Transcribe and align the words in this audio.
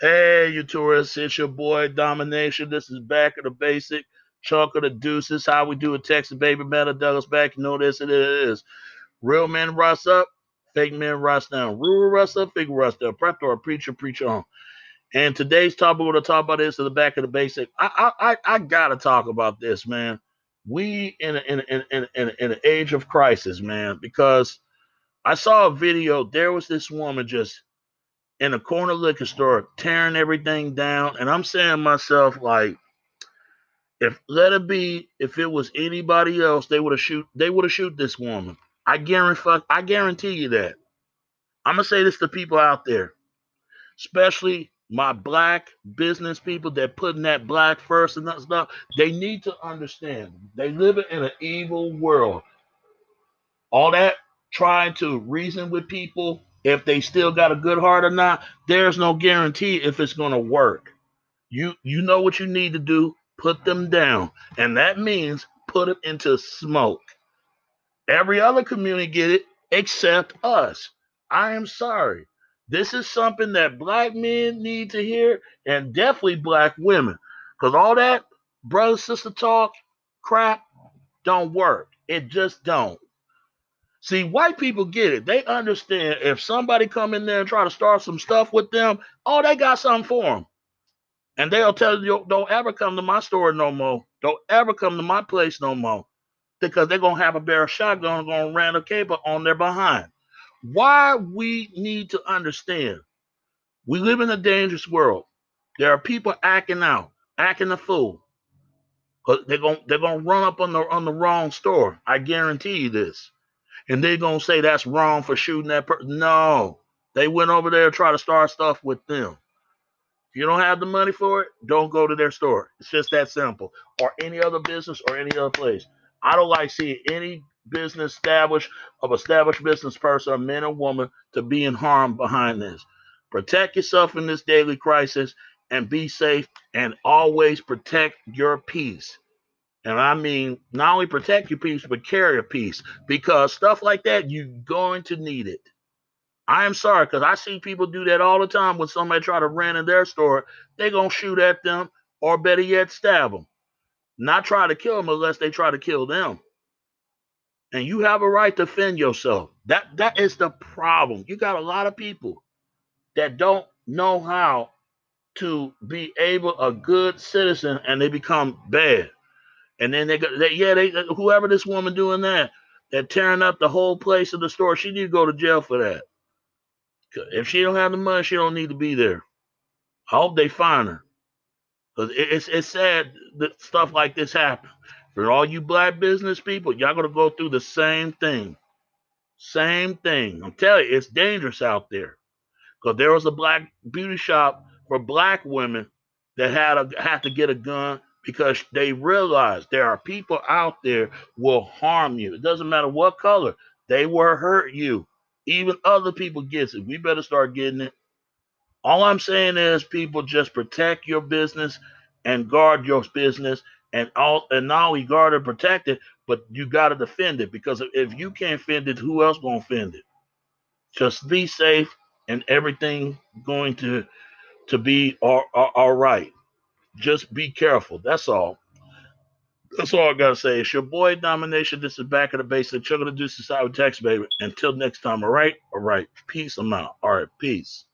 Hey, 0.00 0.50
you 0.50 0.62
tourists, 0.62 1.16
it's 1.16 1.38
your 1.38 1.48
boy 1.48 1.88
Domination. 1.88 2.70
This 2.70 2.88
is 2.88 3.00
back 3.00 3.36
of 3.38 3.44
the 3.44 3.50
basic. 3.50 4.06
Chunk 4.42 4.76
of 4.76 4.84
the 4.84 4.90
deuces. 4.92 5.44
How 5.44 5.66
we 5.66 5.76
do 5.76 5.94
a 5.94 5.98
Texas 5.98 6.38
baby 6.38 6.64
metal 6.64 6.94
Douglas 6.94 7.26
back. 7.26 7.56
You 7.56 7.64
know 7.64 7.78
this 7.80 8.00
it 8.00 8.12
is. 8.12 8.64
Real 9.22 9.48
men 9.48 9.74
rust 9.74 10.06
up, 10.06 10.28
fake 10.74 10.92
men 10.94 11.16
rust 11.16 11.50
down. 11.50 11.80
Rural 11.80 12.10
rust 12.12 12.36
up, 12.36 12.52
fake 12.54 12.68
rust 12.70 13.00
down. 13.00 13.16
Prep 13.16 13.38
or 13.42 13.56
preacher, 13.56 13.92
preacher 13.92 14.28
on. 14.28 14.44
And 15.14 15.36
today's 15.36 15.76
topic 15.76 16.00
we're 16.06 16.12
gonna 16.14 16.24
talk 16.24 16.44
about 16.44 16.58
this 16.58 16.78
in 16.78 16.84
the 16.84 16.90
back 16.90 17.16
of 17.16 17.22
the 17.22 17.28
basic. 17.28 17.70
I 17.78 18.12
I 18.20 18.32
I, 18.32 18.36
I 18.44 18.58
gotta 18.60 18.96
talk 18.96 19.28
about 19.28 19.60
this, 19.60 19.86
man. 19.86 20.20
We 20.68 21.16
in 21.20 21.36
a, 21.36 21.40
in 21.40 21.60
a, 21.60 21.64
in 21.70 21.82
a, 22.04 22.22
in, 22.22 22.32
in 22.38 22.52
an 22.52 22.60
age 22.64 22.92
of 22.92 23.08
crisis, 23.08 23.60
man, 23.60 23.98
because 24.02 24.60
I 25.24 25.34
saw 25.34 25.68
a 25.68 25.72
video. 25.74 26.24
There 26.24 26.52
was 26.52 26.68
this 26.68 26.90
woman 26.90 27.28
just 27.28 27.62
in 28.40 28.54
a 28.54 28.60
corner 28.60 28.94
liquor 28.94 29.26
store 29.26 29.68
tearing 29.76 30.16
everything 30.16 30.74
down. 30.74 31.16
And 31.18 31.28
I'm 31.28 31.44
saying 31.44 31.80
myself, 31.80 32.40
like, 32.40 32.76
if 34.00 34.20
let 34.28 34.52
it 34.52 34.66
be, 34.66 35.08
if 35.18 35.38
it 35.38 35.46
was 35.46 35.72
anybody 35.74 36.42
else, 36.42 36.66
they 36.66 36.78
would 36.78 36.92
have 36.92 37.00
shoot 37.00 37.26
they 37.34 37.50
would 37.50 37.64
have 37.64 37.72
shoot 37.72 37.96
this 37.96 38.18
woman. 38.18 38.56
I 38.86 38.98
guarantee 38.98 39.58
I 39.68 39.82
guarantee 39.82 40.32
you 40.32 40.50
that. 40.50 40.76
I'm 41.64 41.74
gonna 41.74 41.84
say 41.84 42.02
this 42.04 42.18
to 42.18 42.28
people 42.28 42.58
out 42.58 42.84
there, 42.84 43.12
especially 43.98 44.70
my 44.90 45.12
black 45.12 45.68
business 45.96 46.40
people 46.40 46.70
that 46.70 46.96
putting 46.96 47.22
that 47.22 47.46
black 47.46 47.80
first 47.80 48.16
and 48.16 48.26
that 48.28 48.40
stuff. 48.40 48.70
They 48.96 49.12
need 49.12 49.42
to 49.44 49.54
understand 49.62 50.32
they 50.54 50.70
live 50.70 50.98
in 51.10 51.24
an 51.24 51.32
evil 51.40 51.92
world. 51.92 52.42
All 53.70 53.90
that 53.90 54.14
trying 54.52 54.94
to 54.94 55.18
reason 55.18 55.70
with 55.70 55.88
people 55.88 56.42
if 56.68 56.84
they 56.84 57.00
still 57.00 57.32
got 57.32 57.52
a 57.52 57.56
good 57.56 57.78
heart 57.78 58.04
or 58.04 58.10
not, 58.10 58.42
there's 58.68 58.98
no 58.98 59.14
guarantee 59.14 59.76
if 59.76 60.00
it's 60.00 60.14
going 60.14 60.32
to 60.32 60.38
work. 60.38 60.92
You 61.50 61.74
you 61.82 62.02
know 62.02 62.22
what 62.22 62.40
you 62.40 62.46
need 62.46 62.74
to 62.74 62.78
do, 62.78 63.14
put 63.38 63.64
them 63.64 63.90
down. 63.90 64.30
And 64.58 64.76
that 64.76 64.98
means 64.98 65.46
put 65.68 65.86
them 65.88 65.96
into 66.04 66.38
smoke. 66.38 67.02
Every 68.08 68.40
other 68.40 68.64
community 68.64 69.06
get 69.06 69.30
it 69.30 69.44
except 69.70 70.34
us. 70.44 70.90
I 71.30 71.52
am 71.52 71.66
sorry. 71.66 72.26
This 72.68 72.94
is 72.94 73.08
something 73.08 73.54
that 73.54 73.78
black 73.78 74.14
men 74.14 74.62
need 74.62 74.90
to 74.90 75.04
hear 75.04 75.40
and 75.66 75.94
definitely 75.94 76.36
black 76.36 76.74
women. 76.78 77.18
Cuz 77.60 77.74
all 77.74 77.94
that 77.96 78.24
brother 78.64 78.96
sister 78.98 79.30
talk 79.30 79.72
crap 80.22 80.62
don't 81.24 81.52
work. 81.54 81.88
It 82.08 82.28
just 82.28 82.64
don't. 82.64 82.98
See, 84.08 84.24
white 84.24 84.56
people 84.56 84.86
get 84.86 85.12
it. 85.12 85.26
They 85.26 85.44
understand 85.44 86.20
if 86.22 86.40
somebody 86.40 86.86
come 86.86 87.12
in 87.12 87.26
there 87.26 87.40
and 87.40 87.48
try 87.48 87.64
to 87.64 87.70
start 87.70 88.00
some 88.00 88.18
stuff 88.18 88.54
with 88.54 88.70
them, 88.70 89.00
oh, 89.26 89.42
they 89.42 89.54
got 89.54 89.80
something 89.80 90.08
for 90.08 90.22
them. 90.22 90.46
And 91.36 91.50
they'll 91.50 91.74
tell 91.74 92.02
you, 92.02 92.24
don't 92.26 92.50
ever 92.50 92.72
come 92.72 92.96
to 92.96 93.02
my 93.02 93.20
store 93.20 93.52
no 93.52 93.70
more. 93.70 94.02
Don't 94.22 94.38
ever 94.48 94.72
come 94.72 94.96
to 94.96 95.02
my 95.02 95.20
place 95.20 95.60
no 95.60 95.74
more. 95.74 96.06
Because 96.58 96.88
they're 96.88 96.96
going 96.96 97.18
to 97.18 97.22
have 97.22 97.36
a 97.36 97.40
bear 97.40 97.68
shotgun 97.68 98.24
going 98.24 98.48
to 98.48 98.54
ram 98.54 98.76
a 98.76 98.82
cable 98.82 99.18
on 99.26 99.44
their 99.44 99.54
behind. 99.54 100.06
Why 100.62 101.14
we 101.16 101.70
need 101.76 102.08
to 102.12 102.22
understand, 102.26 103.00
we 103.86 103.98
live 103.98 104.22
in 104.22 104.30
a 104.30 104.38
dangerous 104.38 104.88
world. 104.88 105.24
There 105.78 105.92
are 105.92 105.98
people 105.98 106.34
acting 106.42 106.82
out, 106.82 107.10
acting 107.36 107.72
a 107.72 107.76
fool. 107.76 108.24
They're 109.46 109.58
going 109.58 109.80
they're 109.86 109.98
gonna 109.98 110.24
run 110.24 110.44
up 110.44 110.62
on 110.62 110.72
the 110.72 110.88
on 110.88 111.04
the 111.04 111.12
wrong 111.12 111.50
store. 111.50 112.00
I 112.06 112.16
guarantee 112.16 112.78
you 112.78 112.88
this 112.88 113.30
and 113.88 114.02
they're 114.04 114.16
gonna 114.16 114.40
say 114.40 114.60
that's 114.60 114.86
wrong 114.86 115.22
for 115.22 115.36
shooting 115.36 115.68
that 115.68 115.86
person. 115.86 116.18
No, 116.18 116.80
they 117.14 117.28
went 117.28 117.50
over 117.50 117.70
there 117.70 117.90
to 117.90 117.96
try 117.96 118.12
to 118.12 118.18
start 118.18 118.50
stuff 118.50 118.82
with 118.84 119.04
them. 119.06 119.36
If 120.32 120.36
you 120.36 120.46
don't 120.46 120.60
have 120.60 120.80
the 120.80 120.86
money 120.86 121.12
for 121.12 121.42
it, 121.42 121.48
don't 121.66 121.90
go 121.90 122.06
to 122.06 122.16
their 122.16 122.30
store. 122.30 122.70
It's 122.80 122.90
just 122.90 123.10
that 123.12 123.30
simple. 123.30 123.72
Or 124.00 124.12
any 124.20 124.40
other 124.40 124.60
business 124.60 125.02
or 125.08 125.18
any 125.18 125.32
other 125.32 125.50
place. 125.50 125.86
I 126.22 126.36
don't 126.36 126.50
like 126.50 126.70
seeing 126.70 126.98
any 127.10 127.42
business 127.68 128.14
established 128.14 128.70
of 129.02 129.12
established 129.12 129.64
business 129.64 129.98
person, 129.98 130.34
a 130.34 130.38
man 130.38 130.64
or 130.64 130.74
woman, 130.74 131.10
to 131.34 131.42
be 131.42 131.64
in 131.64 131.74
harm 131.74 132.16
behind 132.16 132.62
this. 132.62 132.84
Protect 133.32 133.76
yourself 133.76 134.16
in 134.16 134.26
this 134.26 134.42
daily 134.42 134.76
crisis 134.76 135.34
and 135.70 135.88
be 135.90 136.08
safe 136.08 136.48
and 136.74 136.94
always 137.04 137.60
protect 137.60 138.16
your 138.32 138.58
peace. 138.58 139.18
And 139.88 139.98
I 139.98 140.12
mean, 140.12 140.58
not 140.70 140.92
only 140.92 141.06
protect 141.06 141.48
your 141.48 141.58
peace, 141.58 141.86
but 141.88 142.06
carry 142.06 142.38
a 142.38 142.42
piece 142.42 142.82
because 143.06 143.54
stuff 143.54 143.82
like 143.82 144.02
that, 144.02 144.30
you're 144.30 144.44
going 144.44 145.02
to 145.04 145.16
need 145.16 145.48
it. 145.48 145.62
I 146.46 146.66
am 146.66 146.74
sorry 146.74 147.06
because 147.06 147.22
I 147.22 147.36
see 147.36 147.58
people 147.58 147.86
do 147.86 148.04
that 148.04 148.20
all 148.20 148.38
the 148.38 148.46
time 148.46 148.76
when 148.76 148.88
somebody 148.88 149.22
try 149.22 149.40
to 149.40 149.46
rent 149.48 149.78
in 149.78 149.86
their 149.86 150.04
store. 150.04 150.44
They're 150.76 150.90
going 150.90 151.08
to 151.08 151.14
shoot 151.14 151.38
at 151.38 151.62
them 151.64 151.88
or 152.20 152.36
better 152.36 152.60
yet, 152.60 152.90
stab 152.90 153.32
them. 153.32 153.46
Not 154.18 154.44
try 154.44 154.66
to 154.66 154.74
kill 154.74 154.98
them 154.98 155.08
unless 155.08 155.38
they 155.38 155.48
try 155.48 155.70
to 155.70 155.78
kill 155.78 156.06
them. 156.06 156.38
And 157.72 157.86
you 157.86 158.00
have 158.00 158.20
a 158.20 158.28
right 158.28 158.54
to 158.58 158.66
defend 158.66 158.98
yourself. 158.98 159.48
That 159.64 159.86
That 159.96 160.20
is 160.20 160.36
the 160.36 160.50
problem. 160.50 161.24
You 161.26 161.38
got 161.38 161.56
a 161.56 161.62
lot 161.62 161.86
of 161.86 161.96
people 161.96 162.44
that 163.16 163.38
don't 163.38 163.64
know 163.86 164.20
how 164.20 164.68
to 165.36 165.72
be 165.86 166.12
able 166.18 166.58
a 166.60 166.72
good 166.72 167.18
citizen 167.18 167.80
and 167.88 167.98
they 168.02 168.10
become 168.10 168.60
bad. 168.68 169.10
And 169.80 169.92
then 169.92 170.06
they 170.06 170.18
go, 170.18 170.36
they, 170.38 170.52
yeah, 170.52 170.74
they 170.74 170.92
uh, 170.92 171.14
whoever 171.14 171.48
this 171.48 171.66
woman 171.66 171.94
doing 171.94 172.22
that, 172.22 172.50
they're 172.90 173.02
tearing 173.02 173.42
up 173.42 173.58
the 173.58 173.68
whole 173.68 173.96
place 173.96 174.32
of 174.32 174.40
the 174.40 174.50
store. 174.50 174.76
She 174.76 174.90
need 174.90 175.02
to 175.02 175.08
go 175.08 175.26
to 175.26 175.32
jail 175.32 175.60
for 175.60 175.78
that. 175.78 176.04
If 177.32 177.48
she 177.48 177.62
don't 177.62 177.76
have 177.76 177.92
the 177.92 177.96
money, 177.98 178.22
she 178.22 178.36
don't 178.36 178.54
need 178.54 178.68
to 178.70 178.74
be 178.74 178.94
there. 178.94 179.24
I 180.10 180.16
hope 180.16 180.36
they 180.36 180.48
find 180.48 180.88
her. 180.88 181.04
Cause 181.96 182.10
it's 182.14 182.48
it's 182.48 182.68
sad 182.68 183.12
that 183.38 183.60
stuff 183.60 183.92
like 183.92 184.14
this 184.14 184.32
happen. 184.32 184.70
For 185.14 185.30
all 185.30 185.44
you 185.44 185.60
black 185.60 185.98
business 185.98 186.38
people, 186.38 186.72
y'all 186.72 186.94
gonna 186.94 187.08
go 187.08 187.28
through 187.28 187.50
the 187.50 187.60
same 187.60 188.12
thing. 188.12 188.56
Same 189.36 189.96
thing. 189.96 190.42
I'm 190.44 190.52
telling 190.52 190.86
you, 190.86 190.96
it's 190.96 191.08
dangerous 191.08 191.60
out 191.60 191.90
there. 191.90 192.16
Cause 192.84 192.96
there 192.96 193.12
was 193.12 193.26
a 193.26 193.32
black 193.32 193.72
beauty 193.90 194.16
shop 194.16 194.64
for 194.86 194.98
black 195.00 195.44
women 195.44 195.90
that 196.36 196.52
had 196.52 196.78
a 196.78 197.02
had 197.02 197.24
to 197.24 197.30
get 197.30 197.50
a 197.50 197.54
gun 197.54 198.00
because 198.28 198.62
they 198.74 198.92
realize 198.92 199.66
there 199.72 199.88
are 199.88 199.96
people 199.98 200.38
out 200.50 200.76
there 200.84 201.10
will 201.38 201.64
harm 201.64 202.18
you. 202.20 202.34
It 202.34 202.42
doesn't 202.42 202.68
matter 202.68 202.86
what 202.88 203.18
color, 203.18 203.56
they 203.88 204.04
will 204.06 204.36
hurt 204.36 204.74
you. 204.74 205.06
Even 205.46 205.78
other 205.86 206.12
people 206.12 206.42
get 206.42 206.74
it. 206.74 206.86
We 206.86 206.98
better 206.98 207.22
start 207.22 207.54
getting 207.54 207.80
it. 207.80 207.94
All 208.84 209.02
I'm 209.02 209.18
saying 209.18 209.56
is 209.56 209.82
people 209.84 210.22
just 210.22 210.54
protect 210.54 211.08
your 211.08 211.22
business 211.22 211.78
and 212.26 212.50
guard 212.50 212.86
your 212.86 213.02
business 213.14 213.62
and 213.94 214.12
all 214.14 214.46
and 214.50 214.68
not 214.68 214.88
only 214.88 215.04
guard 215.04 215.34
and 215.34 215.44
protect 215.44 215.88
it, 215.88 216.00
but 216.26 216.44
you 216.52 216.66
gotta 216.66 216.96
defend 216.96 217.40
it 217.40 217.50
because 217.50 217.82
if 217.94 218.14
you 218.18 218.30
can't 218.30 218.60
fend 218.60 218.88
it, 218.88 218.98
who 218.98 219.24
else 219.24 219.38
gonna 219.38 219.62
fend 219.62 219.94
it? 219.94 220.04
Just 220.96 221.28
be 221.28 221.46
safe 221.46 221.94
and 222.28 222.44
everything 222.48 223.18
going 223.46 223.74
to 223.76 224.06
to 224.68 224.78
be 224.78 225.16
all, 225.22 225.44
all, 225.54 225.72
all 225.74 225.94
right. 225.94 226.32
Just 226.98 227.32
be 227.32 227.50
careful. 227.50 228.00
That's 228.02 228.28
all. 228.28 228.58
That's 229.76 229.92
all 229.94 230.10
I 230.10 230.14
gotta 230.14 230.36
say. 230.36 230.60
It's 230.60 230.72
your 230.72 230.82
boy 230.82 231.16
Domination. 231.16 231.80
This 231.80 231.98
is 231.98 232.06
back 232.06 232.34
of 232.34 232.48
the. 232.48 232.80
Chuck 232.80 233.00
of 233.00 233.06
the 233.06 233.12
Deuce 233.12 233.36
Society 233.36 233.70
text, 233.72 234.02
baby. 234.02 234.24
Until 234.40 234.72
next 234.72 235.02
time, 235.02 235.22
all 235.22 235.30
right? 235.30 235.56
All 235.72 235.80
right. 235.80 236.08
Peace. 236.26 236.58
I'm 236.58 236.72
out. 236.72 236.96
All 237.02 237.12
right. 237.12 237.28
Peace. 237.38 237.84